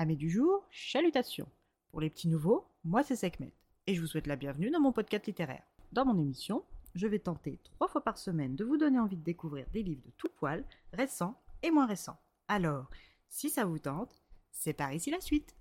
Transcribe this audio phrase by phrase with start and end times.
[0.00, 1.48] Amis du jour, chalutations.
[1.90, 3.52] Pour les petits nouveaux, moi c'est Sekhmet
[3.88, 5.64] et je vous souhaite la bienvenue dans mon podcast littéraire.
[5.90, 6.62] Dans mon émission,
[6.94, 10.04] je vais tenter trois fois par semaine de vous donner envie de découvrir des livres
[10.06, 11.34] de tout poil, récents
[11.64, 12.16] et moins récents.
[12.46, 12.88] Alors,
[13.28, 14.22] si ça vous tente,
[14.52, 15.56] c'est par ici la suite.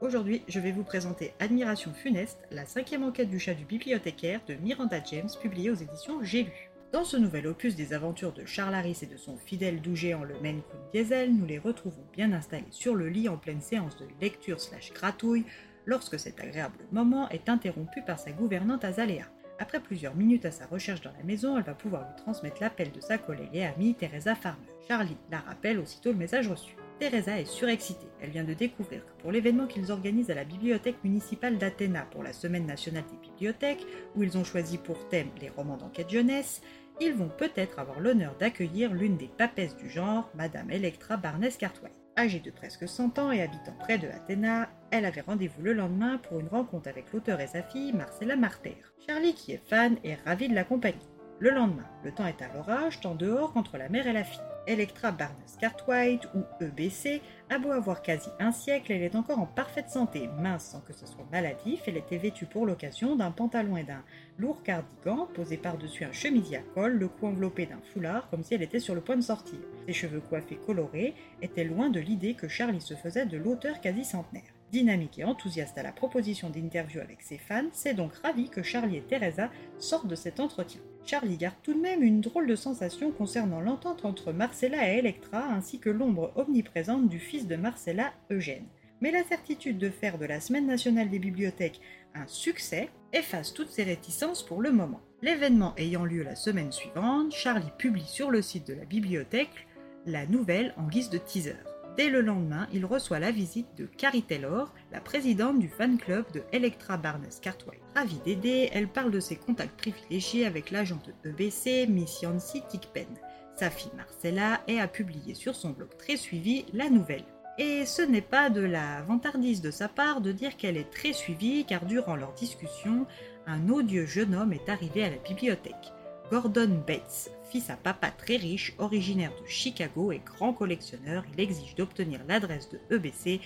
[0.00, 4.54] Aujourd'hui, je vais vous présenter Admiration funeste, la cinquième enquête du chat du bibliothécaire de
[4.54, 6.67] Miranda James, publiée aux éditions J'ai lu.
[6.90, 10.24] Dans ce nouvel opus des aventures de Charles Harris et de son fidèle doux géant
[10.24, 13.98] le Maine Coon Diesel, nous les retrouvons bien installés sur le lit en pleine séance
[13.98, 15.44] de lecture slash gratouille
[15.84, 19.26] lorsque cet agréable moment est interrompu par sa gouvernante Azalea.
[19.58, 22.90] Après plusieurs minutes à sa recherche dans la maison, elle va pouvoir lui transmettre l'appel
[22.90, 24.64] de sa collègue et amie Teresa Farmer.
[24.86, 26.74] Charlie la rappelle aussitôt le message reçu.
[26.98, 28.08] Teresa est surexcitée.
[28.20, 32.22] Elle vient de découvrir que pour l'événement qu'ils organisent à la bibliothèque municipale d'Athéna pour
[32.22, 36.60] la Semaine nationale des bibliothèques, où ils ont choisi pour thème les romans d'enquête jeunesse,
[37.00, 41.94] ils vont peut-être avoir l'honneur d'accueillir l'une des papesses du genre, Madame Electra Barnes Cartwright.
[42.16, 46.18] Âgée de presque 100 ans et habitant près de Athéna, elle avait rendez-vous le lendemain
[46.18, 48.76] pour une rencontre avec l'auteur et sa fille, Marcella Marter.
[49.06, 50.98] Charlie, qui est fan, est ravi de la compagnie.
[51.38, 54.40] Le lendemain, le temps est à l'orage, tant dehors qu'entre la mère et la fille.
[54.68, 59.46] Electra Barnes Cartwright, ou EBC, a beau avoir quasi un siècle, elle est encore en
[59.46, 63.78] parfaite santé, mince sans que ce soit maladif, elle était vêtue pour l'occasion d'un pantalon
[63.78, 64.04] et d'un
[64.38, 68.54] lourd cardigan posé par-dessus un chemisier à col, le cou enveloppé d'un foulard comme si
[68.54, 69.58] elle était sur le point de sortir.
[69.86, 74.04] Ses cheveux coiffés colorés étaient loin de l'idée que Charlie se faisait de l'auteur quasi
[74.04, 74.57] centenaire.
[74.70, 78.96] Dynamique et enthousiaste à la proposition d'interview avec ses fans, c'est donc ravi que Charlie
[78.96, 80.80] et Teresa sortent de cet entretien.
[81.04, 85.42] Charlie garde tout de même une drôle de sensation concernant l'entente entre Marcella et Electra
[85.46, 88.66] ainsi que l'ombre omniprésente du fils de Marcella, Eugène.
[89.00, 91.80] Mais la certitude de faire de la Semaine nationale des bibliothèques
[92.14, 95.00] un succès efface toutes ses réticences pour le moment.
[95.22, 99.66] L'événement ayant lieu la semaine suivante, Charlie publie sur le site de la bibliothèque
[100.06, 101.56] la nouvelle en guise de teaser.
[101.98, 106.24] Dès le lendemain, il reçoit la visite de Carrie Taylor, la présidente du fan club
[106.32, 107.82] de Electra Barnes Cartwright.
[107.92, 113.08] Ravie d'aider, elle parle de ses contacts privilégiés avec l'agent de EBC, Miss Yancy Tickpen.
[113.56, 117.24] Sa fille Marcella et a publié sur son blog très suivi la nouvelle.
[117.58, 121.12] Et ce n'est pas de la vantardise de sa part de dire qu'elle est très
[121.12, 123.08] suivie car durant leur discussion,
[123.48, 125.92] un odieux jeune homme est arrivé à la bibliothèque.
[126.30, 131.74] Gordon Bates, fils à papa très riche, originaire de Chicago et grand collectionneur, il exige
[131.74, 133.40] d'obtenir l'adresse de EBC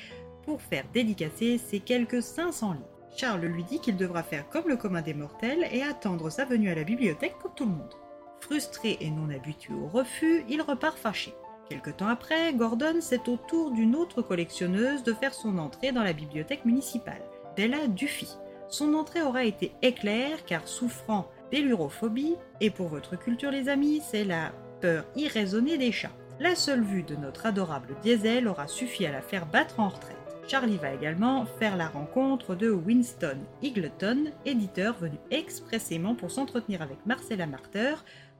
[0.44, 2.84] pour faire dédicacer ses quelques 500 livres.
[3.16, 6.70] Charles lui dit qu'il devra faire comme le commun des mortels et attendre sa venue
[6.70, 7.94] à la bibliothèque comme tout le monde.
[8.40, 11.32] Frustré et non habitué au refus, il repart fâché.
[11.68, 16.02] Quelque temps après, Gordon c'est au tour d'une autre collectionneuse de faire son entrée dans
[16.02, 17.22] la bibliothèque municipale,
[17.54, 18.28] Della Duffy.
[18.68, 24.24] Son entrée aura été éclair car souffrant d'hélurophobie, et pour votre culture les amis, c'est
[24.24, 26.16] la peur irraisonnée des chats.
[26.40, 30.16] La seule vue de notre adorable Diesel aura suffi à la faire battre en retraite.
[30.48, 36.98] Charlie va également faire la rencontre de Winston Eagleton, éditeur venu expressément pour s'entretenir avec
[37.06, 37.94] Marcella Marter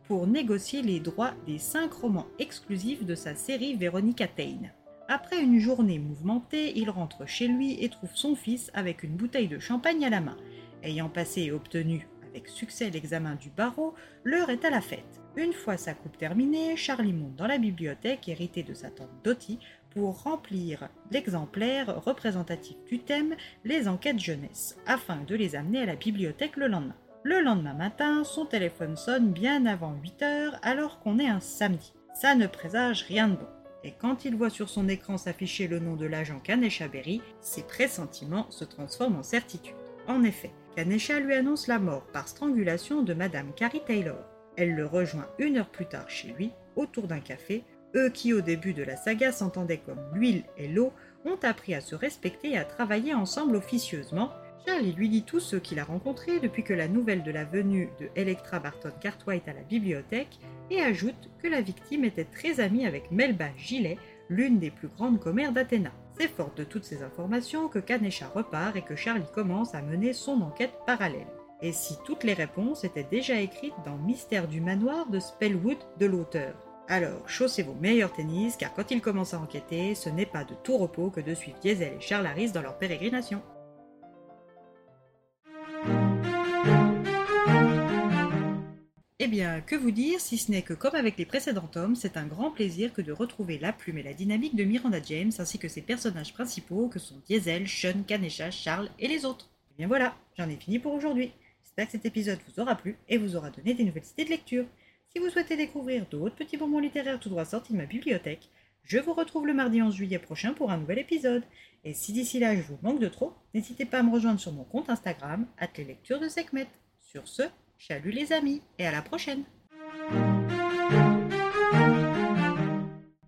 [0.08, 4.70] pour négocier les droits des cinq romans exclusifs de sa série Veronica Tain.
[5.08, 9.48] Après une journée mouvementée, il rentre chez lui et trouve son fils avec une bouteille
[9.48, 10.36] de champagne à la main.
[10.82, 13.94] Ayant passé et obtenu avec succès l'examen du barreau,
[14.24, 15.20] l'heure est à la fête.
[15.36, 19.58] Une fois sa coupe terminée, Charlie monte dans la bibliothèque héritée de sa tante Dottie
[19.90, 23.34] pour remplir l'exemplaire représentatif du thème
[23.64, 26.96] Les enquêtes jeunesse, afin de les amener à la bibliothèque le lendemain.
[27.22, 31.92] Le lendemain matin, son téléphone sonne bien avant 8 heures alors qu'on est un samedi.
[32.14, 33.46] Ça ne présage rien de bon.
[33.84, 37.62] Et quand il voit sur son écran s'afficher le nom de l'agent Kanesha Berry, ses
[37.62, 39.74] pressentiments se transforment en certitude.
[40.08, 44.24] En effet, Kanesha lui annonce la mort par strangulation de Madame Carrie Taylor.
[44.56, 47.64] Elle le rejoint une heure plus tard chez lui, autour d'un café.
[47.94, 50.94] Eux qui au début de la saga s'entendaient comme l'huile et l'eau,
[51.26, 54.30] ont appris à se respecter et à travailler ensemble officieusement.
[54.66, 57.90] Charlie lui dit tout ce qu'il a rencontré depuis que la nouvelle de la venue
[58.00, 60.38] de Electra Barton Cartwright à la bibliothèque
[60.70, 65.20] et ajoute que la victime était très amie avec Melba Gillet, l'une des plus grandes
[65.20, 65.90] commères d'Athéna.
[66.18, 70.12] C'est fort de toutes ces informations que Kanesha repart et que Charlie commence à mener
[70.12, 71.26] son enquête parallèle.
[71.62, 76.06] Et si toutes les réponses étaient déjà écrites dans Mystère du manoir de Spellwood de
[76.06, 76.54] l'auteur?
[76.88, 80.54] Alors, chaussez vos meilleurs tennis, car quand il commence à enquêter, ce n'est pas de
[80.62, 83.40] tout repos que de suivre Diesel et Charles Harris dans leur pérégrination.
[89.24, 92.16] Eh bien, que vous dire si ce n'est que comme avec les précédents tomes, c'est
[92.16, 95.60] un grand plaisir que de retrouver la plume et la dynamique de Miranda James ainsi
[95.60, 99.48] que ses personnages principaux que sont Diesel, Sean, Kanesha, Charles et les autres.
[99.70, 101.30] Eh bien voilà, j'en ai fini pour aujourd'hui.
[101.62, 104.30] J'espère que cet épisode vous aura plu et vous aura donné des nouvelles idées de
[104.30, 104.66] lecture.
[105.12, 108.50] Si vous souhaitez découvrir d'autres petits bonbons littéraires tout droit sortis de ma bibliothèque,
[108.82, 111.44] Je vous retrouve le mardi 11 juillet prochain pour un nouvel épisode.
[111.84, 114.50] Et si d'ici là je vous manque de trop, n'hésitez pas à me rejoindre sur
[114.50, 115.46] mon compte Instagram,
[115.78, 116.66] lectures de Sekhmet.
[116.98, 117.44] Sur ce,
[117.88, 119.42] Salut les amis et à la prochaine.